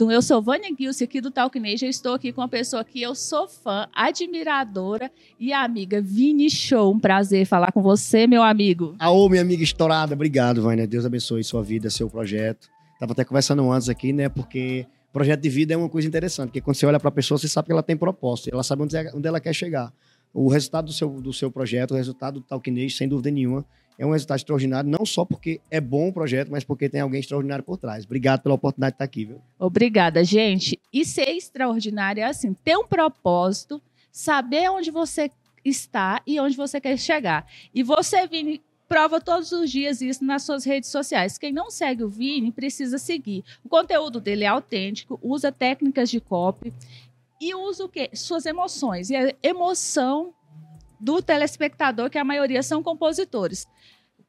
Então, 0.00 0.10
eu 0.10 0.22
sou 0.22 0.40
Vânia 0.40 0.74
Gilce 0.74 1.04
aqui 1.04 1.20
do 1.20 1.30
Talk 1.30 1.60
Nation. 1.60 1.84
Estou 1.84 2.14
aqui 2.14 2.32
com 2.32 2.40
uma 2.40 2.48
pessoa 2.48 2.82
que 2.82 3.02
eu 3.02 3.14
sou 3.14 3.46
fã, 3.46 3.86
admiradora 3.94 5.12
e 5.38 5.52
amiga, 5.52 6.00
Vini 6.00 6.48
Show. 6.48 6.90
Um 6.90 6.98
prazer 6.98 7.44
falar 7.44 7.70
com 7.70 7.82
você, 7.82 8.26
meu 8.26 8.42
amigo. 8.42 8.96
Aô, 8.98 9.28
minha 9.28 9.42
amiga 9.42 9.62
estourada. 9.62 10.14
Obrigado, 10.14 10.62
Vânia. 10.62 10.86
Deus 10.86 11.04
abençoe 11.04 11.44
sua 11.44 11.62
vida, 11.62 11.90
seu 11.90 12.08
projeto. 12.08 12.70
Tava 12.98 13.12
até 13.12 13.26
conversando 13.26 13.70
antes 13.70 13.90
aqui, 13.90 14.10
né? 14.10 14.30
Porque 14.30 14.86
projeto 15.12 15.42
de 15.42 15.50
vida 15.50 15.74
é 15.74 15.76
uma 15.76 15.90
coisa 15.90 16.08
interessante, 16.08 16.46
porque 16.46 16.62
quando 16.62 16.76
você 16.76 16.86
olha 16.86 16.98
para 16.98 17.10
a 17.10 17.12
pessoa, 17.12 17.36
você 17.36 17.46
sabe 17.46 17.66
que 17.66 17.72
ela 17.72 17.82
tem 17.82 17.94
propósito, 17.94 18.48
ela 18.50 18.62
sabe 18.62 18.84
onde, 18.84 18.96
é, 18.96 19.12
onde 19.14 19.28
ela 19.28 19.38
quer 19.38 19.52
chegar. 19.52 19.92
O 20.32 20.48
resultado 20.48 20.86
do 20.86 20.94
seu, 20.94 21.10
do 21.20 21.32
seu 21.34 21.50
projeto, 21.50 21.90
o 21.90 21.94
resultado 21.94 22.40
do 22.40 22.40
Talk 22.40 22.70
Nation, 22.70 22.96
sem 22.96 23.06
dúvida 23.06 23.30
nenhuma, 23.30 23.66
é 24.00 24.06
um 24.06 24.12
resultado 24.12 24.38
extraordinário, 24.38 24.88
não 24.88 25.04
só 25.04 25.26
porque 25.26 25.60
é 25.70 25.78
bom 25.78 26.08
o 26.08 26.12
projeto, 26.12 26.50
mas 26.50 26.64
porque 26.64 26.88
tem 26.88 27.02
alguém 27.02 27.20
extraordinário 27.20 27.62
por 27.62 27.76
trás. 27.76 28.06
Obrigado 28.06 28.40
pela 28.40 28.54
oportunidade 28.54 28.92
de 28.92 28.94
estar 28.94 29.04
aqui, 29.04 29.26
viu? 29.26 29.42
Obrigada, 29.58 30.24
gente. 30.24 30.80
E 30.90 31.04
ser 31.04 31.28
extraordinário 31.28 32.22
é 32.22 32.24
assim, 32.24 32.54
ter 32.54 32.78
um 32.78 32.86
propósito, 32.86 33.78
saber 34.10 34.70
onde 34.70 34.90
você 34.90 35.30
está 35.62 36.22
e 36.26 36.40
onde 36.40 36.56
você 36.56 36.80
quer 36.80 36.96
chegar. 36.96 37.46
E 37.74 37.82
você, 37.82 38.26
Vini, 38.26 38.62
prova 38.88 39.20
todos 39.20 39.52
os 39.52 39.70
dias 39.70 40.00
isso 40.00 40.24
nas 40.24 40.44
suas 40.44 40.64
redes 40.64 40.88
sociais. 40.88 41.36
Quem 41.36 41.52
não 41.52 41.70
segue 41.70 42.02
o 42.02 42.08
Vini 42.08 42.50
precisa 42.50 42.96
seguir. 42.96 43.44
O 43.62 43.68
conteúdo 43.68 44.18
dele 44.18 44.44
é 44.44 44.48
autêntico, 44.48 45.20
usa 45.22 45.52
técnicas 45.52 46.08
de 46.08 46.22
copy 46.22 46.72
e 47.38 47.54
usa 47.54 47.84
o 47.84 47.88
quê? 47.88 48.08
Suas 48.14 48.46
emoções. 48.46 49.10
E 49.10 49.16
a 49.16 49.34
emoção 49.42 50.32
do 51.00 51.22
telespectador, 51.22 52.10
que 52.10 52.18
a 52.18 52.24
maioria 52.24 52.62
são 52.62 52.82
compositores. 52.82 53.66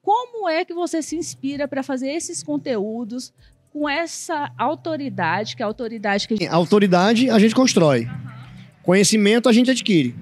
Como 0.02 0.50
é 0.50 0.66
que 0.66 0.74
você 0.74 1.02
se 1.02 1.16
inspira 1.16 1.68
para 1.68 1.84
fazer 1.84 2.10
esses 2.12 2.42
conteúdos 2.42 3.34
com 3.72 3.88
essa 3.88 4.52
autoridade, 4.58 5.56
que 5.56 5.62
é 5.62 5.66
a 5.66 5.68
autoridade 5.68 6.28
que 6.28 6.34
a 6.34 6.38
gente... 6.38 6.48
Autoridade 6.50 7.30
a 7.30 7.40
gente 7.40 7.56
constrói. 7.56 8.08
Conhecimento 8.84 9.48
a 9.48 9.54
gente 9.54 9.72
adquire. 9.72 10.16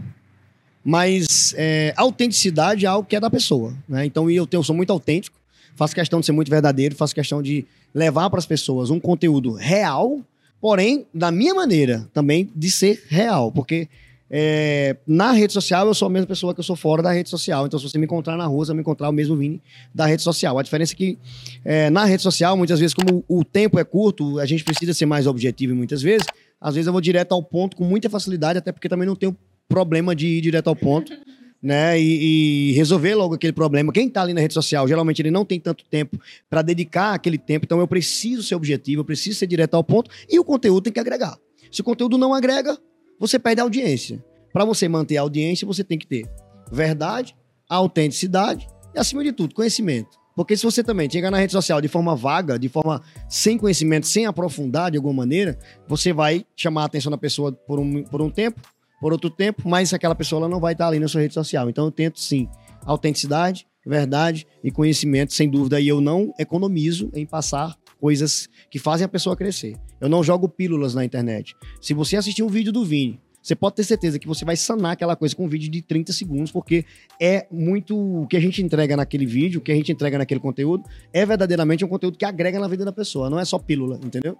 Mas 0.83 1.53
é, 1.57 1.93
autenticidade 1.95 2.85
é 2.85 2.89
algo 2.89 3.07
que 3.07 3.15
é 3.15 3.19
da 3.19 3.29
pessoa. 3.29 3.73
Né? 3.87 4.05
Então 4.05 4.29
eu, 4.29 4.45
tenho, 4.45 4.59
eu 4.59 4.63
sou 4.63 4.75
muito 4.75 4.91
autêntico, 4.91 5.37
faço 5.75 5.95
questão 5.95 6.19
de 6.19 6.25
ser 6.25 6.31
muito 6.31 6.49
verdadeiro, 6.49 6.95
faço 6.95 7.15
questão 7.15 7.41
de 7.41 7.65
levar 7.93 8.29
para 8.29 8.39
as 8.39 8.45
pessoas 8.45 8.89
um 8.89 8.99
conteúdo 8.99 9.53
real, 9.53 10.19
porém, 10.61 11.05
da 11.13 11.31
minha 11.31 11.55
maneira 11.55 12.07
também 12.13 12.49
de 12.55 12.69
ser 12.69 13.03
real. 13.07 13.51
Porque 13.51 13.87
é, 14.31 14.95
na 15.07 15.31
rede 15.31 15.51
social, 15.51 15.87
eu 15.87 15.93
sou 15.93 16.05
a 16.05 16.09
mesma 16.09 16.27
pessoa 16.27 16.53
que 16.53 16.59
eu 16.59 16.63
sou 16.63 16.75
fora 16.75 17.01
da 17.01 17.11
rede 17.11 17.29
social. 17.29 17.65
Então, 17.65 17.79
se 17.79 17.89
você 17.89 17.97
me 17.97 18.05
encontrar 18.05 18.37
na 18.37 18.45
rua, 18.45 18.65
você 18.65 18.69
vai 18.69 18.75
me 18.75 18.81
encontrar 18.81 19.09
o 19.09 19.11
mesmo 19.11 19.35
Vini 19.35 19.61
da 19.93 20.05
rede 20.05 20.21
social. 20.21 20.59
A 20.59 20.61
diferença 20.61 20.93
é 20.93 20.95
que 20.95 21.17
é, 21.65 21.89
na 21.89 22.05
rede 22.05 22.21
social, 22.21 22.55
muitas 22.55 22.79
vezes, 22.79 22.93
como 22.93 23.23
o 23.27 23.43
tempo 23.43 23.79
é 23.79 23.83
curto, 23.83 24.39
a 24.39 24.45
gente 24.45 24.63
precisa 24.63 24.93
ser 24.93 25.07
mais 25.07 25.25
objetivo 25.25 25.75
muitas 25.75 26.01
vezes. 26.01 26.27
Às 26.61 26.75
vezes 26.75 26.87
eu 26.87 26.93
vou 26.93 27.01
direto 27.01 27.31
ao 27.31 27.41
ponto 27.41 27.75
com 27.75 27.83
muita 27.83 28.09
facilidade, 28.09 28.59
até 28.59 28.71
porque 28.71 28.87
também 28.87 29.07
não 29.07 29.15
tenho 29.15 29.35
problema 29.67 30.15
de 30.15 30.27
ir 30.27 30.41
direto 30.41 30.67
ao 30.67 30.75
ponto. 30.75 31.11
Né, 31.61 31.99
e, 31.99 32.69
e, 32.69 32.71
resolver 32.71 33.15
logo 33.15 33.35
aquele 33.35 33.51
problema. 33.51 33.91
Quem 33.91 34.07
está 34.07 34.21
ali 34.21 34.33
na 34.33 34.39
rede 34.39 34.53
social, 34.53 34.87
geralmente 34.87 35.21
ele 35.21 35.29
não 35.29 35.43
tem 35.43 35.59
tanto 35.59 35.83
tempo 35.83 36.17
para 36.49 36.61
dedicar 36.61 37.13
aquele 37.13 37.37
tempo, 37.37 37.65
então 37.65 37.81
eu 37.81 37.85
preciso 37.85 38.41
ser 38.41 38.55
objetivo, 38.55 39.01
eu 39.01 39.05
preciso 39.05 39.37
ser 39.37 39.45
direto 39.45 39.73
ao 39.73 39.83
ponto 39.83 40.09
e 40.29 40.39
o 40.39 40.45
conteúdo 40.45 40.85
tem 40.85 40.93
que 40.93 41.01
agregar. 41.01 41.37
Se 41.69 41.81
o 41.81 41.83
conteúdo 41.83 42.17
não 42.17 42.33
agrega, 42.33 42.77
você 43.19 43.37
perde 43.37 43.61
a 43.61 43.63
audiência. 43.63 44.23
Para 44.53 44.65
você 44.65 44.87
manter 44.87 45.17
a 45.17 45.21
audiência, 45.21 45.67
você 45.67 45.83
tem 45.83 45.97
que 45.97 46.07
ter 46.07 46.25
verdade, 46.71 47.35
autenticidade 47.67 48.67
e, 48.95 48.99
acima 48.99 49.23
de 49.23 49.31
tudo, 49.31 49.53
conhecimento. 49.53 50.17
Porque 50.35 50.55
se 50.55 50.63
você 50.63 50.81
também 50.81 51.09
chegar 51.09 51.29
na 51.29 51.37
rede 51.37 51.51
social 51.51 51.81
de 51.81 51.89
forma 51.89 52.15
vaga, 52.15 52.57
de 52.57 52.69
forma 52.69 53.01
sem 53.27 53.57
conhecimento, 53.57 54.07
sem 54.07 54.25
aprofundar 54.25 54.89
de 54.89 54.97
alguma 54.97 55.13
maneira, 55.13 55.59
você 55.87 56.13
vai 56.13 56.45
chamar 56.55 56.83
a 56.83 56.85
atenção 56.85 57.11
da 57.11 57.17
pessoa 57.17 57.51
por 57.51 57.77
um, 57.77 58.03
por 58.03 58.21
um 58.21 58.29
tempo, 58.29 58.61
por 59.01 59.11
outro 59.11 59.29
tempo, 59.29 59.67
mas 59.67 59.93
aquela 59.93 60.15
pessoa 60.15 60.39
ela 60.39 60.49
não 60.49 60.59
vai 60.59 60.73
estar 60.73 60.87
ali 60.87 60.99
na 60.99 61.07
sua 61.07 61.21
rede 61.21 61.33
social. 61.33 61.69
Então 61.69 61.85
eu 61.85 61.91
tento 61.91 62.19
sim 62.19 62.47
autenticidade, 62.85 63.67
verdade 63.85 64.47
e 64.63 64.71
conhecimento, 64.71 65.33
sem 65.33 65.49
dúvida. 65.49 65.79
E 65.79 65.87
eu 65.87 65.99
não 65.99 66.33
economizo 66.39 67.09
em 67.13 67.25
passar 67.25 67.75
coisas 67.99 68.49
que 68.69 68.79
fazem 68.79 69.05
a 69.05 69.09
pessoa 69.09 69.35
crescer. 69.35 69.75
Eu 69.99 70.09
não 70.09 70.23
jogo 70.23 70.47
pílulas 70.47 70.95
na 70.95 71.03
internet. 71.03 71.55
Se 71.81 71.93
você 71.93 72.15
assistir 72.15 72.43
um 72.43 72.47
vídeo 72.47 72.71
do 72.71 72.85
Vini, 72.85 73.19
você 73.41 73.55
pode 73.55 73.75
ter 73.75 73.83
certeza 73.83 74.19
que 74.19 74.27
você 74.27 74.43
vai 74.43 74.55
sanar 74.55 74.91
aquela 74.91 75.15
coisa 75.15 75.35
com 75.35 75.45
um 75.45 75.47
vídeo 75.47 75.71
de 75.71 75.81
30 75.81 76.11
segundos, 76.11 76.51
porque 76.51 76.85
é 77.21 77.47
muito 77.49 77.97
o 77.97 78.27
que 78.27 78.35
a 78.35 78.39
gente 78.39 78.61
entrega 78.61 78.97
naquele 78.97 79.25
vídeo, 79.25 79.59
o 79.59 79.63
que 79.63 79.71
a 79.71 79.75
gente 79.75 79.91
entrega 79.91 80.17
naquele 80.17 80.39
conteúdo, 80.39 80.83
é 81.13 81.25
verdadeiramente 81.25 81.83
um 81.85 81.87
conteúdo 81.87 82.17
que 82.17 82.25
agrega 82.25 82.59
na 82.59 82.67
vida 82.67 82.83
da 82.83 82.91
pessoa, 82.91 83.29
não 83.29 83.39
é 83.39 83.45
só 83.45 83.57
pílula, 83.57 83.99
entendeu? 84.03 84.37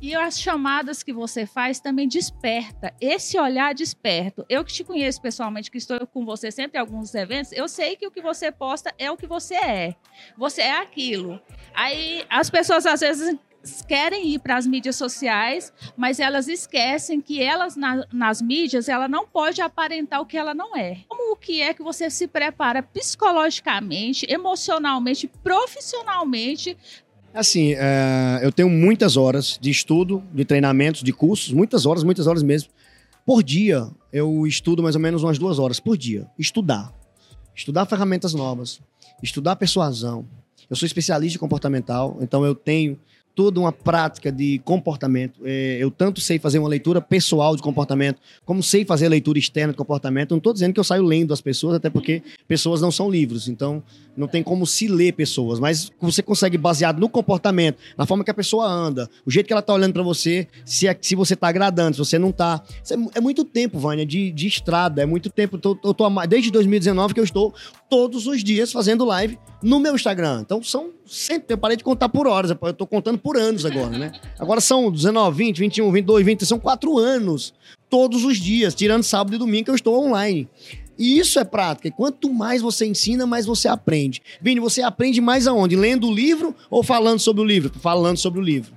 E 0.00 0.14
as 0.14 0.38
chamadas 0.38 1.02
que 1.02 1.12
você 1.12 1.44
faz 1.44 1.80
também 1.80 2.06
desperta. 2.06 2.94
Esse 3.00 3.38
olhar 3.38 3.74
desperto. 3.74 4.46
Eu 4.48 4.64
que 4.64 4.72
te 4.72 4.84
conheço 4.84 5.20
pessoalmente, 5.20 5.70
que 5.70 5.78
estou 5.78 6.06
com 6.06 6.24
você 6.24 6.50
sempre 6.50 6.78
em 6.78 6.80
alguns 6.80 7.14
eventos, 7.14 7.52
eu 7.52 7.68
sei 7.68 7.96
que 7.96 8.06
o 8.06 8.10
que 8.10 8.20
você 8.20 8.52
posta 8.52 8.94
é 8.96 9.10
o 9.10 9.16
que 9.16 9.26
você 9.26 9.54
é. 9.54 9.94
Você 10.36 10.62
é 10.62 10.78
aquilo. 10.78 11.40
Aí 11.74 12.24
as 12.30 12.48
pessoas 12.48 12.86
às 12.86 13.00
vezes 13.00 13.36
querem 13.86 14.28
ir 14.28 14.38
para 14.38 14.56
as 14.56 14.66
mídias 14.66 14.96
sociais, 14.96 15.72
mas 15.96 16.20
elas 16.20 16.48
esquecem 16.48 17.20
que 17.20 17.42
elas 17.42 17.76
na, 17.76 18.06
nas 18.12 18.40
mídias 18.40 18.88
ela 18.88 19.08
não 19.08 19.26
pode 19.26 19.60
aparentar 19.60 20.20
o 20.20 20.26
que 20.26 20.38
ela 20.38 20.54
não 20.54 20.76
é. 20.76 20.98
Como 21.08 21.32
o 21.32 21.36
que 21.36 21.60
é 21.60 21.74
que 21.74 21.82
você 21.82 22.08
se 22.08 22.26
prepara 22.26 22.82
psicologicamente, 22.82 24.26
emocionalmente, 24.28 25.28
profissionalmente 25.42 26.76
Assim, 27.34 27.74
é, 27.74 28.40
eu 28.42 28.50
tenho 28.50 28.68
muitas 28.68 29.16
horas 29.16 29.58
de 29.60 29.70
estudo, 29.70 30.22
de 30.32 30.44
treinamentos, 30.44 31.02
de 31.02 31.12
cursos, 31.12 31.52
muitas 31.52 31.86
horas, 31.86 32.02
muitas 32.02 32.26
horas 32.26 32.42
mesmo. 32.42 32.70
Por 33.24 33.42
dia, 33.42 33.88
eu 34.12 34.46
estudo 34.46 34.82
mais 34.82 34.94
ou 34.94 35.00
menos 35.00 35.22
umas 35.22 35.38
duas 35.38 35.58
horas 35.58 35.78
por 35.78 35.96
dia. 35.96 36.26
Estudar. 36.38 36.92
Estudar 37.54 37.86
ferramentas 37.86 38.32
novas. 38.34 38.80
Estudar 39.22 39.56
persuasão. 39.56 40.26
Eu 40.70 40.76
sou 40.76 40.86
especialista 40.86 41.36
em 41.36 41.40
comportamental, 41.40 42.18
então 42.20 42.44
eu 42.44 42.54
tenho 42.54 42.98
toda 43.38 43.60
uma 43.60 43.70
prática 43.70 44.32
de 44.32 44.60
comportamento. 44.64 45.42
É, 45.44 45.78
eu 45.78 45.92
tanto 45.92 46.20
sei 46.20 46.40
fazer 46.40 46.58
uma 46.58 46.68
leitura 46.68 47.00
pessoal 47.00 47.54
de 47.54 47.62
comportamento, 47.62 48.18
como 48.44 48.64
sei 48.64 48.84
fazer 48.84 49.08
leitura 49.08 49.38
externa 49.38 49.72
de 49.72 49.76
comportamento. 49.76 50.32
Não 50.32 50.38
estou 50.38 50.52
dizendo 50.52 50.74
que 50.74 50.80
eu 50.80 50.82
saio 50.82 51.04
lendo 51.04 51.32
as 51.32 51.40
pessoas, 51.40 51.76
até 51.76 51.88
porque 51.88 52.20
pessoas 52.48 52.80
não 52.80 52.90
são 52.90 53.08
livros, 53.08 53.46
então 53.46 53.80
não 54.16 54.26
tem 54.26 54.42
como 54.42 54.66
se 54.66 54.88
ler 54.88 55.12
pessoas, 55.12 55.60
mas 55.60 55.92
você 56.00 56.20
consegue 56.20 56.58
baseado 56.58 56.98
no 56.98 57.08
comportamento, 57.08 57.78
na 57.96 58.04
forma 58.04 58.24
que 58.24 58.30
a 58.32 58.34
pessoa 58.34 58.66
anda, 58.66 59.08
o 59.24 59.30
jeito 59.30 59.46
que 59.46 59.52
ela 59.52 59.60
está 59.60 59.72
olhando 59.72 59.92
para 59.92 60.02
você, 60.02 60.48
se, 60.64 60.88
é, 60.88 60.98
se 61.00 61.14
você 61.14 61.34
está 61.34 61.46
agradando, 61.46 61.94
se 61.94 61.98
você 62.00 62.18
não 62.18 62.30
está. 62.30 62.60
É, 62.90 63.18
é 63.18 63.20
muito 63.20 63.44
tempo, 63.44 63.78
Vânia, 63.78 64.04
de, 64.04 64.32
de 64.32 64.48
estrada, 64.48 65.00
é 65.00 65.06
muito 65.06 65.30
tempo. 65.30 65.56
Tô, 65.58 65.78
eu 65.84 65.94
tô, 65.94 66.08
desde 66.26 66.50
2019 66.50 67.14
que 67.14 67.20
eu 67.20 67.24
estou 67.24 67.54
todos 67.88 68.26
os 68.26 68.42
dias 68.42 68.70
fazendo 68.72 69.04
live 69.04 69.38
no 69.62 69.80
meu 69.80 69.94
Instagram. 69.94 70.40
Então 70.42 70.62
são 70.62 70.90
sempre, 71.06 71.54
eu 71.54 71.58
parei 71.58 71.76
de 71.76 71.84
contar 71.84 72.08
por 72.08 72.26
horas, 72.26 72.50
eu 72.50 72.74
tô 72.74 72.86
contando 72.86 73.18
por 73.18 73.36
anos 73.36 73.64
agora, 73.64 73.98
né? 73.98 74.12
Agora 74.38 74.60
são 74.60 74.90
19, 74.90 75.36
20, 75.36 75.58
21, 75.58 75.92
22, 75.92 76.26
20, 76.26 76.46
são 76.46 76.58
quatro 76.58 76.98
anos, 76.98 77.54
todos 77.88 78.24
os 78.24 78.38
dias, 78.38 78.74
tirando 78.74 79.02
sábado 79.02 79.34
e 79.34 79.38
domingo 79.38 79.64
que 79.64 79.70
eu 79.70 79.74
estou 79.74 80.04
online. 80.04 80.48
E 80.98 81.18
isso 81.18 81.38
é 81.38 81.44
prática. 81.44 81.86
E 81.86 81.90
quanto 81.92 82.32
mais 82.32 82.60
você 82.60 82.84
ensina, 82.84 83.24
mais 83.24 83.46
você 83.46 83.68
aprende. 83.68 84.20
Vini, 84.42 84.58
você 84.58 84.82
aprende 84.82 85.20
mais 85.20 85.46
aonde? 85.46 85.76
Lendo 85.76 86.08
o 86.08 86.12
livro 86.12 86.54
ou 86.68 86.82
falando 86.82 87.20
sobre 87.20 87.40
o 87.40 87.44
livro? 87.44 87.72
Falando 87.78 88.16
sobre 88.16 88.40
o 88.40 88.42
livro. 88.42 88.72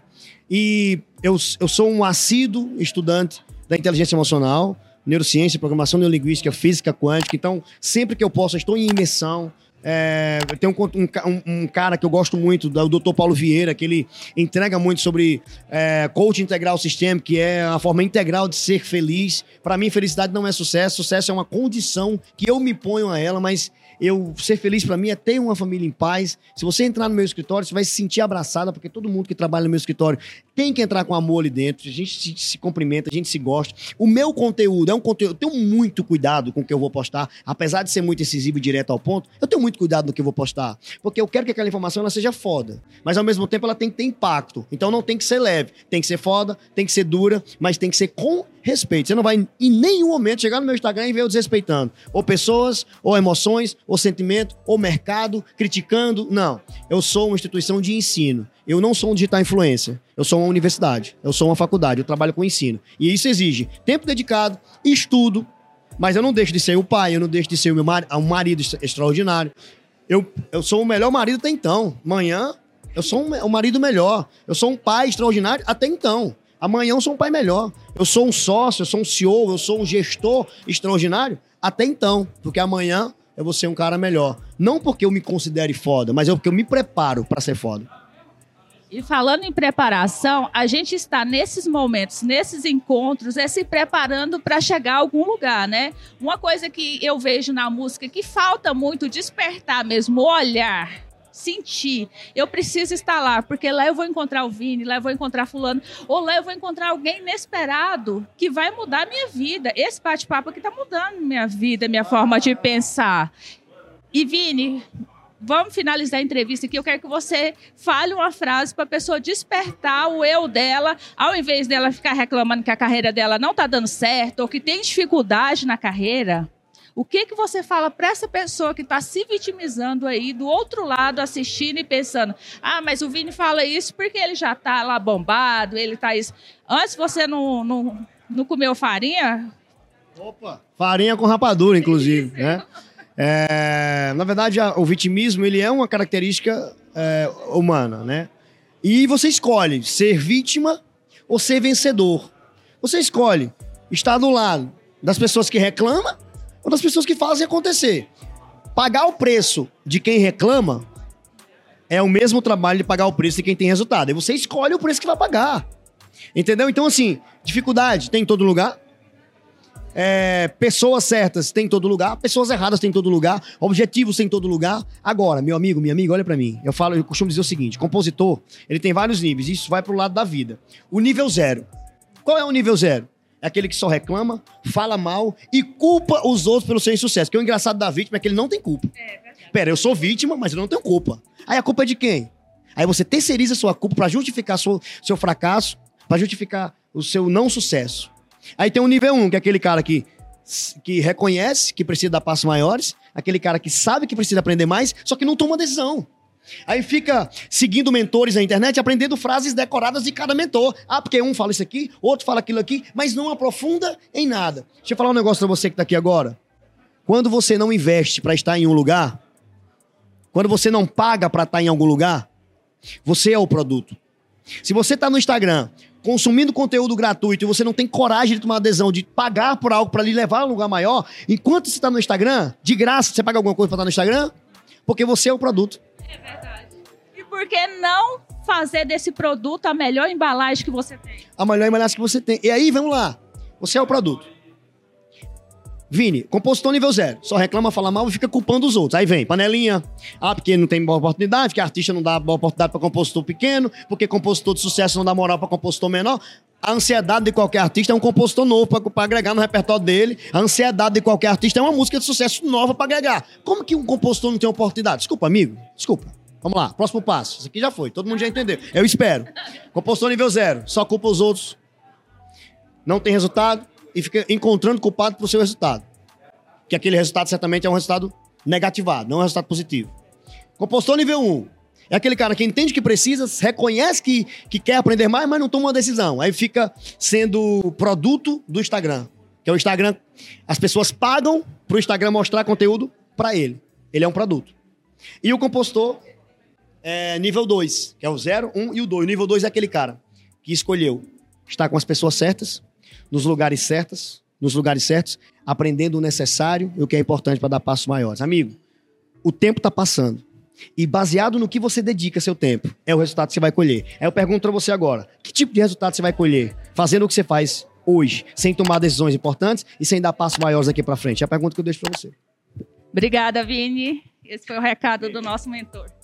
E 0.50 1.00
eu, 1.24 1.36
eu 1.60 1.68
sou 1.68 1.90
um 1.90 2.04
assíduo 2.04 2.76
estudante 2.78 3.44
da 3.68 3.76
inteligência 3.76 4.16
emocional, 4.16 4.78
neurociência, 5.06 5.60
programação 5.60 6.00
neurolinguística, 6.00 6.52
física 6.52 6.94
quântica. 6.94 7.36
Então, 7.36 7.64
sempre 7.80 8.16
que 8.16 8.24
eu 8.24 8.30
posso, 8.30 8.56
eu 8.56 8.60
estou 8.60 8.78
em 8.78 8.88
imersão, 8.90 9.52
é, 9.84 10.40
tem 10.60 10.70
um, 10.70 10.76
um, 10.78 11.64
um, 11.64 11.68
cara 11.68 11.98
que 11.98 12.06
eu 12.06 12.10
gosto 12.10 12.38
muito, 12.38 12.68
o 12.68 12.90
Dr. 12.90 13.14
Paulo 13.14 13.34
Vieira, 13.34 13.74
que 13.74 13.86
ele 13.86 14.08
entrega 14.38 14.78
muito 14.78 15.02
sobre 15.02 15.42
é, 15.70 16.10
coach 16.14 16.42
integral 16.42 16.78
sistema, 16.78 17.20
que 17.20 17.40
é 17.40 17.64
a 17.64 17.80
forma 17.80 18.04
integral 18.04 18.48
de 18.48 18.56
ser 18.56 18.84
feliz. 18.84 19.44
Para 19.64 19.78
mim, 19.78 19.90
felicidade 19.90 20.34
não 20.34 20.46
é 20.46 20.52
sucesso, 20.52 20.98
sucesso 20.98 21.32
é 21.32 21.34
uma 21.34 21.46
condição 21.46 22.20
que 22.38 22.50
eu 22.50 22.60
me 22.60 22.74
ponho 22.74 23.10
a 23.10 23.20
ela, 23.20 23.40
mas 23.40 23.72
eu 24.02 24.34
ser 24.36 24.58
feliz 24.58 24.84
para 24.84 24.98
mim 24.98 25.10
é 25.10 25.16
ter 25.16 25.40
uma 25.40 25.56
família 25.56 25.88
em 25.88 25.92
paz. 25.92 26.38
Se 26.56 26.66
você 26.66 26.84
entrar 26.84 27.08
no 27.08 27.14
meu 27.14 27.24
escritório, 27.24 27.68
você 27.68 27.74
vai 27.74 27.86
se 27.86 27.92
sentir 27.92 28.20
abraçada, 28.20 28.74
porque 28.74 28.90
todo 28.90 29.08
mundo 29.08 29.28
que 29.28 29.36
trabalha 29.36 29.66
no 29.66 29.70
meu 29.70 29.78
escritório 29.78 30.18
tem 30.56 30.74
que 30.74 30.82
entrar 30.82 31.06
com 31.06 31.14
amor 31.14 31.42
ali 31.42 31.52
dentro. 31.52 31.88
A 31.88 31.92
gente 31.92 32.20
se, 32.20 32.36
se 32.36 32.58
cumprimenta, 32.58 33.12
a 33.12 33.14
gente 33.14 33.28
se 33.28 33.38
gosta. 33.38 33.76
O 34.00 34.08
meu 34.08 34.34
conteúdo 34.34 34.90
é 34.90 34.94
um 34.96 35.00
conteúdo. 35.00 35.38
Eu 35.42 35.50
tenho 35.50 35.64
muito 35.64 36.04
cuidado 36.04 36.52
com 36.52 36.62
o 36.62 36.66
que 36.66 36.74
eu 36.74 36.80
vou 36.80 36.90
postar, 36.90 37.30
apesar 37.46 37.84
de 37.84 37.92
ser 37.92 38.02
muito 38.02 38.24
incisivo 38.24 38.58
e 38.58 38.62
direto 38.62 38.92
ao 38.92 39.00
ponto. 39.00 39.30
Eu 39.40 39.48
tenho 39.48 39.62
muito 39.62 39.78
cuidado 39.78 40.08
no 40.08 40.14
que 40.14 40.20
eu 40.20 40.26
vou 40.26 40.34
postar, 40.34 40.80
porque 41.04 41.22
eu 41.22 41.28
quero 41.28 41.46
que 41.46 41.52
aquela 41.52 41.68
informação 41.68 42.02
ela 42.02 42.10
seja 42.10 42.32
foda, 42.32 42.82
mas 43.04 43.18
ao 43.18 43.24
mesmo 43.24 43.46
tempo 43.46 43.68
ela 43.68 43.76
tem 43.76 43.90
que 43.90 43.98
ter 43.98 44.04
impacto. 44.04 44.66
Então 44.72 44.90
não 44.90 45.04
tem 45.04 45.16
que 45.16 45.24
ser 45.24 45.40
leve, 45.40 45.72
tem 45.90 46.02
que 46.02 46.08
ser 46.08 46.18
foda, 46.18 46.58
tem 46.74 46.86
que 46.88 46.92
ser 46.92 47.04
dura, 47.04 47.44
mas 47.60 47.78
tem 47.78 47.90
que 47.90 47.98
ser 47.98 48.08
com 48.08 48.46
respeito. 48.62 49.08
Você 49.08 49.16
não 49.16 49.24
vai 49.24 49.48
em 49.60 49.70
nenhum 49.70 50.10
momento 50.10 50.42
chegar 50.42 50.60
no 50.60 50.66
meu 50.66 50.76
Instagram 50.76 51.08
e 51.08 51.14
ver 51.14 51.22
eu 51.22 51.28
desrespeitando 51.28 51.92
ou 52.14 52.24
pessoas, 52.24 52.86
ou 53.04 53.18
emoções, 53.18 53.76
ou 53.92 53.98
sentimento, 53.98 54.56
ou 54.66 54.78
mercado, 54.78 55.44
criticando. 55.58 56.26
Não. 56.32 56.62
Eu 56.90 57.02
sou 57.02 57.28
uma 57.28 57.36
instituição 57.36 57.82
de 57.82 57.94
ensino. 57.94 58.48
Eu 58.66 58.80
não 58.80 58.94
sou 58.94 59.12
um 59.12 59.14
digital 59.14 59.42
influencer. 59.42 60.00
Eu 60.16 60.24
sou 60.24 60.40
uma 60.40 60.48
universidade. 60.48 61.18
Eu 61.22 61.34
sou 61.34 61.50
uma 61.50 61.58
faculdade. 61.58 62.00
Eu 62.00 62.06
trabalho 62.06 62.32
com 62.34 62.42
ensino. 62.42 62.80
E 62.98 63.14
isso 63.14 63.28
exige 63.28 63.68
tempo 63.84 64.08
dedicado, 64.08 64.58
estudo. 64.86 65.46
Mas 66.00 66.16
eu 66.16 66.22
não 66.22 66.32
deixo 66.32 66.54
de 66.54 66.60
ser 66.62 66.78
o 66.78 66.86
pai, 66.86 67.18
eu 67.18 67.20
não 67.20 67.28
deixo 67.28 67.50
de 67.50 67.58
ser 67.58 67.70
o 67.70 67.76
meu 67.76 67.84
mar... 67.84 68.08
um 68.14 68.22
marido 68.22 68.64
extraordinário. 68.82 69.52
Eu, 70.08 70.26
eu 70.54 70.64
sou 70.64 70.82
o 70.82 70.86
melhor 70.86 71.12
marido 71.12 71.36
até 71.36 71.50
então. 71.50 72.00
Amanhã, 72.06 72.54
eu 72.96 73.04
sou 73.04 73.22
um, 73.22 73.46
um 73.46 73.50
marido 73.50 73.78
melhor. 73.78 74.26
Eu 74.48 74.56
sou 74.56 74.72
um 74.72 74.78
pai 74.78 75.10
extraordinário 75.10 75.66
até 75.68 75.86
então. 75.86 76.34
Amanhã 76.62 76.92
eu 76.92 77.02
sou 77.02 77.16
um 77.16 77.18
pai 77.18 77.30
melhor. 77.30 77.74
Eu 77.94 78.06
sou 78.06 78.26
um 78.26 78.32
sócio, 78.32 78.84
eu 78.84 78.86
sou 78.86 79.02
um 79.02 79.06
CEO, 79.06 79.52
eu 79.52 79.58
sou 79.58 79.82
um 79.82 79.86
gestor 79.86 80.48
extraordinário 80.66 81.38
até 81.62 81.84
então. 81.84 82.26
Porque 82.42 82.60
amanhã 82.62 83.14
eu 83.36 83.44
vou 83.44 83.54
ser 83.54 83.68
um 83.68 83.76
cara 83.76 83.98
melhor. 83.98 84.38
Não 84.58 84.80
porque 84.80 85.06
eu 85.06 85.12
me 85.12 85.22
considere 85.22 85.74
foda, 85.74 86.14
mas 86.14 86.30
é 86.30 86.34
porque 86.34 86.50
eu 86.50 86.54
me 86.54 86.64
preparo 86.64 87.24
para 87.26 87.42
ser 87.42 87.56
foda. 87.56 87.90
E 88.92 89.02
falando 89.02 89.46
em 89.46 89.54
preparação, 89.54 90.50
a 90.54 90.68
gente 90.68 90.94
está 90.94 91.24
nesses 91.24 91.66
momentos, 91.66 92.24
nesses 92.24 92.66
encontros, 92.66 93.38
é 93.38 93.48
se 93.48 93.64
preparando 93.64 94.38
para 94.38 94.60
chegar 94.60 94.96
a 94.96 94.98
algum 94.98 95.26
lugar, 95.26 95.66
né? 95.66 95.94
Uma 96.20 96.38
coisa 96.38 96.70
que 96.70 97.00
eu 97.02 97.18
vejo 97.18 97.54
na 97.54 97.70
música 97.70 98.10
que 98.10 98.22
falta 98.22 98.74
muito 98.74 99.08
despertar 99.08 99.86
mesmo, 99.86 100.22
olhar 100.22 101.11
sentir. 101.32 102.10
Eu 102.36 102.48
preciso 102.48 102.94
estar 102.94 103.20
lá, 103.22 103.42
porque 103.42 103.72
lá 103.72 103.88
eu 103.88 103.96
vou 103.96 104.06
encontrar 104.06 104.44
o 104.46 104.50
Vini, 104.50 104.84
lá 104.84 104.96
eu 104.96 105.02
vou 105.02 105.12
encontrar 105.12 105.46
fulano, 105.46 105.82
ou 106.08 106.20
lá 106.20 106.36
eu 106.36 106.44
vou 106.44 106.54
encontrar 106.54 106.90
alguém 106.90 107.20
inesperado 107.20 108.26
que 108.38 108.50
vai 108.50 108.72
mudar 108.72 109.04
a 109.04 109.06
minha 109.06 109.28
vida. 109.28 109.72
Esse 109.76 110.02
bate-papo 110.02 110.50
aqui 110.50 110.60
está 110.60 110.72
mudando 110.72 111.22
minha 111.22 111.48
vida, 111.48 111.88
minha 111.88 112.04
forma 112.04 112.40
de 112.40 112.56
pensar. 112.56 113.32
E 114.14 114.26
Vini, 114.26 114.84
vamos 115.40 115.74
finalizar 115.74 116.20
a 116.20 116.24
entrevista 116.24 116.66
aqui. 116.68 116.78
Eu 116.78 116.84
quero 116.84 117.02
que 117.02 117.08
você 117.08 117.56
fale 117.76 118.14
uma 118.14 118.32
frase 118.32 118.76
para 118.76 118.84
a 118.84 118.88
pessoa 118.88 119.20
despertar 119.20 120.08
o 120.10 120.24
eu 120.24 120.48
dela, 120.48 120.96
ao 121.18 121.36
invés 121.36 121.68
dela 121.68 121.92
ficar 121.92 122.14
reclamando 122.14 122.64
que 122.64 122.72
a 122.72 122.76
carreira 122.76 123.12
dela 123.12 123.40
não 123.40 123.52
está 123.52 123.66
dando 123.66 123.88
certo 123.88 124.42
ou 124.42 124.48
que 124.48 124.60
tem 124.60 124.82
dificuldade 124.82 125.66
na 125.66 125.78
carreira. 125.78 126.50
O 126.94 127.06
que, 127.06 127.26
que 127.26 127.36
você 127.36 127.64
fala 127.64 127.90
para 127.90 128.10
essa 128.10 128.28
pessoa 128.28 128.74
que 128.74 128.82
está 128.82 129.00
se 129.00 129.26
vitimizando 129.26 130.06
aí 130.06 130.34
do 130.34 130.46
outro 130.46 130.86
lado, 130.86 131.20
assistindo 131.20 131.78
e 131.78 131.84
pensando: 131.84 132.36
ah, 132.62 132.82
mas 132.82 133.02
o 133.02 133.10
Vini 133.10 133.32
fala 133.32 133.64
isso 133.64 133.94
porque 133.94 134.18
ele 134.18 134.36
já 134.36 134.54
está 134.54 134.84
lá 134.84 135.00
bombado, 135.00 135.78
ele 135.78 135.94
está 135.94 136.16
isso. 136.16 136.34
Antes 136.68 136.96
você 136.96 137.26
não, 137.28 137.64
não, 137.64 138.08
não 138.30 138.46
comeu 138.46 138.76
farinha? 138.76 139.52
Opa! 140.20 140.62
Farinha 140.78 141.16
com 141.16 141.26
rapadura, 141.26 141.78
inclusive, 141.78 142.38
né? 142.38 142.64
É, 143.18 144.14
na 144.16 144.24
verdade, 144.24 144.60
o 144.76 144.86
vitimismo 144.86 145.46
ele 145.46 145.60
é 145.62 145.72
uma 145.72 145.88
característica 145.88 146.76
é, 146.94 147.30
humana, 147.48 148.04
né? 148.04 148.30
E 148.84 149.08
você 149.08 149.28
escolhe 149.28 149.84
ser 149.84 150.18
vítima 150.18 150.82
ou 151.28 151.40
ser 151.40 151.62
vencedor. 151.62 152.30
Você 152.82 153.00
escolhe 153.00 153.52
estar 153.90 154.18
do 154.18 154.30
lado 154.30 154.72
das 155.02 155.18
pessoas 155.18 155.50
que 155.50 155.60
reclamam 155.60 156.18
ou 156.64 156.70
das 156.70 156.82
pessoas 156.82 157.06
que 157.06 157.16
fazem 157.16 157.46
acontecer. 157.46 158.08
Pagar 158.76 159.06
o 159.06 159.14
preço 159.14 159.68
de 159.86 160.00
quem 160.00 160.20
reclama 160.20 160.86
é 161.90 162.02
o 162.02 162.08
mesmo 162.08 162.42
trabalho 162.42 162.78
de 162.78 162.84
pagar 162.84 163.06
o 163.06 163.14
preço 163.14 163.38
de 163.38 163.44
quem 163.44 163.56
tem 163.56 163.68
resultado. 163.68 164.10
E 164.10 164.14
você 164.14 164.34
escolhe 164.34 164.74
o 164.74 164.80
preço 164.80 165.02
que 165.02 165.08
vai 165.08 165.18
pagar. 165.18 165.68
Entendeu? 166.36 166.70
Então, 166.70 166.86
assim, 166.86 167.20
dificuldade 167.44 168.10
tem 168.10 168.24
em 168.24 168.26
todo 168.26 168.44
lugar. 168.44 168.80
É, 169.94 170.48
pessoas 170.58 171.04
certas 171.04 171.52
tem 171.52 171.66
em 171.66 171.68
todo 171.68 171.86
lugar, 171.86 172.16
pessoas 172.16 172.50
erradas 172.50 172.80
tem 172.80 172.90
em 172.90 172.94
todo 172.94 173.10
lugar, 173.10 173.44
objetivos 173.60 174.16
tem 174.16 174.26
em 174.26 174.30
todo 174.30 174.48
lugar. 174.48 174.86
Agora, 175.04 175.42
meu 175.42 175.54
amigo, 175.54 175.82
minha 175.82 175.94
amiga, 175.94 176.14
olha 176.14 176.24
para 176.24 176.38
mim. 176.38 176.62
Eu 176.64 176.72
falo, 176.72 176.96
eu 176.96 177.04
costumo 177.04 177.28
dizer 177.28 177.42
o 177.42 177.44
seguinte: 177.44 177.78
compositor, 177.78 178.40
ele 178.70 178.80
tem 178.80 178.94
vários 178.94 179.22
níveis. 179.22 179.50
Isso 179.50 179.70
vai 179.70 179.84
pro 179.84 179.94
lado 179.94 180.14
da 180.14 180.24
vida. 180.24 180.58
O 180.90 181.02
nível 181.02 181.28
zero. 181.28 181.68
Qual 182.24 182.38
é 182.38 182.46
o 182.46 182.52
nível 182.52 182.78
zero? 182.78 183.10
É 183.42 183.48
aquele 183.48 183.68
que 183.68 183.76
só 183.76 183.88
reclama, 183.88 184.44
fala 184.66 184.98
mal 184.98 185.36
e 185.52 185.64
culpa 185.64 186.22
os 186.28 186.46
outros 186.46 186.68
pelo 186.68 186.80
seu 186.80 186.94
insucesso. 186.94 187.30
Porque 187.30 187.40
o 187.40 187.42
engraçado 187.42 187.78
da 187.78 187.90
vítima 187.90 188.18
é 188.18 188.20
que 188.20 188.28
ele 188.28 188.36
não 188.36 188.48
tem 188.48 188.62
culpa. 188.62 188.88
É, 188.96 189.20
verdade. 189.22 189.52
Pera, 189.52 189.70
eu 189.70 189.78
sou 189.78 189.96
vítima, 189.96 190.38
mas 190.38 190.54
eu 190.54 190.60
não 190.60 190.68
tenho 190.68 190.82
culpa. 190.82 191.22
Aí 191.48 191.58
a 191.58 191.64
culpa 191.64 191.84
é 191.84 191.86
de 191.86 191.96
quem? 191.96 192.30
Aí 192.76 192.86
você 192.86 193.04
terceiriza 193.04 193.56
sua 193.56 193.74
culpa 193.74 193.96
para 193.96 194.08
justificar 194.08 194.58
seu, 194.58 194.80
seu 195.02 195.18
fracasso, 195.18 195.78
para 196.08 196.18
justificar 196.18 196.74
o 196.94 197.02
seu 197.02 197.30
não 197.30 197.50
sucesso. 197.50 198.12
Aí 198.58 198.70
tem 198.70 198.82
o 198.82 198.88
nível 198.88 199.14
1, 199.14 199.24
um, 199.24 199.30
que 199.30 199.36
é 199.36 199.40
aquele 199.40 199.60
cara 199.60 199.82
que, 199.82 200.06
que 200.84 201.00
reconhece 201.00 201.74
que 201.74 201.84
precisa 201.84 202.12
dar 202.12 202.22
passos 202.22 202.46
maiores, 202.46 202.96
aquele 203.14 203.40
cara 203.40 203.60
que 203.60 203.70
sabe 203.70 204.08
que 204.08 204.16
precisa 204.16 204.40
aprender 204.40 204.66
mais, 204.66 204.96
só 205.04 205.16
que 205.16 205.26
não 205.26 205.36
toma 205.36 205.58
decisão. 205.58 206.08
Aí 206.66 206.84
fica 206.84 207.30
seguindo 207.50 207.92
mentores 207.92 208.36
na 208.36 208.44
internet, 208.44 208.80
aprendendo 208.80 209.16
frases 209.16 209.54
decoradas 209.54 210.04
de 210.04 210.12
cada 210.12 210.36
mentor. 210.36 210.76
Ah, 210.88 211.02
porque 211.02 211.22
um 211.22 211.34
fala 211.34 211.52
isso 211.52 211.64
aqui, 211.64 211.90
outro 212.02 212.26
fala 212.26 212.40
aquilo 212.40 212.60
aqui, 212.60 212.84
mas 212.94 213.14
não 213.14 213.30
aprofunda 213.30 213.98
em 214.14 214.28
nada. 214.28 214.66
Deixa 214.78 214.94
eu 214.94 214.98
falar 214.98 215.10
um 215.10 215.14
negócio 215.14 215.40
pra 215.40 215.48
você 215.48 215.70
que 215.70 215.76
tá 215.76 215.84
aqui 215.84 215.96
agora. 215.96 216.38
Quando 217.06 217.30
você 217.30 217.58
não 217.58 217.72
investe 217.72 218.22
para 218.22 218.34
estar 218.34 218.58
em 218.58 218.68
um 218.68 218.74
lugar, 218.74 219.20
quando 220.32 220.48
você 220.48 220.72
não 220.72 220.86
paga 220.86 221.30
para 221.30 221.44
estar 221.44 221.62
em 221.62 221.68
algum 221.68 221.86
lugar, 221.86 222.30
você 223.04 223.34
é 223.34 223.38
o 223.38 223.48
produto. 223.48 223.96
Se 224.64 224.74
você 224.74 224.98
tá 224.98 225.10
no 225.10 225.18
Instagram 225.18 225.70
consumindo 226.04 226.52
conteúdo 226.52 226.96
gratuito 226.96 227.46
e 227.46 227.48
você 227.48 227.64
não 227.64 227.74
tem 227.74 227.88
coragem 227.88 228.36
de 228.36 228.42
tomar 228.42 228.56
adesão 228.56 228.92
de 228.92 229.04
pagar 229.04 229.58
por 229.58 229.72
algo 229.72 229.92
para 229.92 230.02
lhe 230.02 230.14
levar 230.14 230.42
a 230.42 230.46
um 230.46 230.50
lugar 230.50 230.68
maior, 230.68 231.06
enquanto 231.30 231.70
você 231.70 231.76
está 231.76 231.92
no 231.92 232.00
Instagram, 232.00 232.54
de 232.64 232.76
graça, 232.76 233.14
você 233.14 233.22
paga 233.22 233.38
alguma 233.38 233.54
coisa 233.54 233.70
para 233.70 233.76
estar 233.76 233.84
no 233.86 233.90
Instagram? 233.90 234.32
Porque 234.86 235.06
você 235.06 235.30
é 235.30 235.34
o 235.34 235.38
produto. 235.38 235.80
É 236.12 236.18
verdade. 236.18 236.78
E 237.16 237.24
por 237.24 237.48
que 237.48 237.68
não 237.80 238.20
fazer 238.46 238.86
desse 238.86 239.12
produto 239.12 239.66
a 239.66 239.74
melhor 239.74 240.10
embalagem 240.10 240.64
que 240.64 240.72
você 240.72 240.98
tem? 240.98 241.26
A 241.38 241.46
melhor 241.46 241.68
embalagem 241.68 241.96
que 241.96 242.02
você 242.02 242.20
tem. 242.20 242.40
E 242.44 242.50
aí, 242.50 242.72
vamos 242.72 242.92
lá. 242.92 243.18
Você 243.60 243.78
é 243.78 243.82
o 243.82 243.88
produto. 243.88 244.26
Vini, 245.94 246.24
compositor 246.24 246.72
nível 246.72 246.90
zero. 246.90 247.20
Só 247.22 247.36
reclama, 247.36 247.70
fala 247.70 247.92
mal 247.92 248.08
e 248.08 248.12
fica 248.14 248.26
culpando 248.26 248.66
os 248.66 248.78
outros. 248.78 248.98
Aí 248.98 249.06
vem, 249.06 249.26
panelinha. 249.26 249.84
Ah, 250.22 250.34
porque 250.34 250.56
não 250.56 250.66
tem 250.66 250.84
boa 250.86 250.98
oportunidade, 250.98 251.50
porque 251.50 251.60
artista 251.60 251.92
não 251.92 252.02
dá 252.02 252.18
boa 252.18 252.38
oportunidade 252.38 252.72
para 252.72 252.80
compositor 252.80 253.22
pequeno, 253.26 253.70
porque 253.90 254.08
compositor 254.08 254.54
de 254.54 254.62
sucesso 254.62 254.98
não 254.98 255.04
dá 255.04 255.14
moral 255.14 255.38
para 255.38 255.50
compositor 255.50 255.90
menor. 255.90 256.18
A 256.62 256.74
ansiedade 256.74 257.26
de 257.26 257.32
qualquer 257.32 257.60
artista 257.60 257.92
é 257.92 257.96
um 257.96 258.00
compositor 258.00 258.46
novo 258.46 258.68
para 258.68 259.04
agregar 259.04 259.34
no 259.34 259.42
repertório 259.42 259.84
dele. 259.84 260.18
A 260.32 260.40
ansiedade 260.40 260.96
de 260.96 261.02
qualquer 261.02 261.28
artista 261.28 261.60
é 261.60 261.62
uma 261.62 261.72
música 261.72 261.98
de 261.98 262.06
sucesso 262.06 262.46
nova 262.46 262.76
para 262.76 262.86
agregar. 262.86 263.26
Como 263.44 263.64
que 263.64 263.76
um 263.76 263.84
compositor 263.84 264.32
não 264.32 264.38
tem 264.38 264.48
oportunidade? 264.48 265.00
Desculpa, 265.00 265.26
amigo. 265.26 265.58
Desculpa. 265.76 266.06
Vamos 266.42 266.58
lá, 266.58 266.70
próximo 266.70 267.02
passo. 267.02 267.40
Isso 267.40 267.48
aqui 267.48 267.60
já 267.60 267.72
foi, 267.72 267.90
todo 267.92 268.08
mundo 268.08 268.20
já 268.20 268.28
entendeu. 268.28 268.58
Eu 268.74 268.86
espero. 268.86 269.26
Compositor 269.74 270.10
nível 270.10 270.30
zero, 270.30 270.64
só 270.66 270.86
culpa 270.86 271.08
os 271.08 271.22
outros. 271.22 271.58
Não 272.86 273.00
tem 273.00 273.14
resultado 273.14 273.66
e 273.94 274.02
fica 274.02 274.26
encontrando 274.28 274.82
culpado 274.82 275.16
pro 275.16 275.28
seu 275.28 275.40
resultado. 275.40 275.84
Que 276.68 276.76
aquele 276.76 276.96
resultado 276.96 277.28
certamente 277.28 277.68
é 277.68 277.70
um 277.70 277.74
resultado 277.74 278.12
negativado, 278.46 279.10
não 279.10 279.18
é 279.18 279.20
um 279.20 279.24
resultado 279.24 279.46
positivo. 279.46 279.92
Compositor 280.58 280.98
nível 280.98 281.22
1. 281.22 281.32
Um, 281.32 281.48
é 281.92 281.98
aquele 281.98 282.16
cara 282.16 282.34
que 282.34 282.44
entende 282.46 282.74
que 282.74 282.82
precisa, 282.82 283.26
reconhece 283.42 284.02
que, 284.02 284.26
que 284.50 284.58
quer 284.58 284.78
aprender 284.78 285.10
mais, 285.10 285.28
mas 285.28 285.42
não 285.42 285.50
toma 285.50 285.66
uma 285.66 285.74
decisão. 285.74 286.22
Aí 286.22 286.32
fica 286.32 286.74
sendo 286.98 287.74
produto 287.78 288.42
do 288.48 288.62
Instagram. 288.62 289.08
Que 289.44 289.50
é 289.50 289.54
o 289.54 289.58
Instagram. 289.58 289.98
As 290.48 290.58
pessoas 290.58 290.90
pagam 290.90 291.44
pro 291.68 291.78
Instagram 291.78 292.12
mostrar 292.12 292.46
conteúdo 292.46 292.90
para 293.18 293.36
ele. 293.36 293.62
Ele 293.92 294.06
é 294.06 294.08
um 294.08 294.12
produto. 294.14 294.56
E 295.22 295.34
o 295.34 295.38
compostor 295.38 296.00
é 296.82 297.20
nível 297.20 297.46
2, 297.46 297.98
que 298.00 298.06
é 298.06 298.10
o 298.10 298.18
0, 298.18 298.54
1 298.56 298.62
um, 298.62 298.74
e 298.74 298.80
o 298.80 298.88
2. 298.88 299.04
O 299.04 299.08
nível 299.08 299.28
2 299.28 299.44
é 299.44 299.48
aquele 299.48 299.68
cara 299.68 300.00
que 300.42 300.54
escolheu 300.54 301.04
estar 301.46 301.68
com 301.68 301.76
as 301.76 301.84
pessoas 301.84 302.16
certas, 302.16 302.64
nos 303.12 303.26
lugares 303.26 303.60
certos, 303.64 304.24
nos 304.40 304.56
lugares 304.56 304.84
certos, 304.84 305.20
aprendendo 305.46 305.98
o 305.98 306.02
necessário 306.02 306.72
e 306.78 306.82
o 306.82 306.88
que 306.88 306.96
é 306.96 307.00
importante 307.00 307.38
para 307.38 307.50
dar 307.50 307.60
passos 307.60 307.86
maiores. 307.86 308.22
Amigo, 308.22 308.56
o 309.22 309.32
tempo 309.32 309.60
está 309.60 309.70
passando. 309.70 310.31
E 310.78 310.86
baseado 310.86 311.40
no 311.40 311.48
que 311.48 311.60
você 311.60 311.82
dedica 311.82 312.20
seu 312.20 312.36
tempo, 312.36 312.74
é 312.86 312.94
o 312.96 313.00
resultado 313.00 313.28
que 313.28 313.34
você 313.34 313.40
vai 313.40 313.52
colher. 313.52 313.86
Aí 314.00 314.08
eu 314.08 314.12
pergunto 314.12 314.42
para 314.42 314.52
você 314.52 314.72
agora: 314.72 315.08
que 315.24 315.32
tipo 315.32 315.54
de 315.54 315.62
resultado 315.62 315.96
você 315.96 316.02
vai 316.02 316.14
colher 316.14 316.56
fazendo 316.74 317.04
o 317.04 317.08
que 317.08 317.14
você 317.14 317.24
faz 317.24 317.68
hoje, 317.86 318.26
sem 318.36 318.54
tomar 318.54 318.80
decisões 318.80 319.16
importantes 319.16 319.66
e 319.80 319.86
sem 319.86 320.02
dar 320.02 320.14
passos 320.14 320.40
maiores 320.40 320.68
aqui 320.68 320.84
para 320.84 320.96
frente? 320.96 321.24
É 321.24 321.26
a 321.26 321.28
pergunta 321.28 321.56
que 321.56 321.62
eu 321.62 321.66
deixo 321.66 321.80
para 321.82 321.98
você. 321.98 322.12
Obrigada, 322.92 323.44
Vini. 323.44 324.04
Esse 324.26 324.46
foi 324.46 324.58
o 324.58 324.62
recado 324.62 325.10
do 325.10 325.22
nosso 325.22 325.50
mentor. 325.50 326.01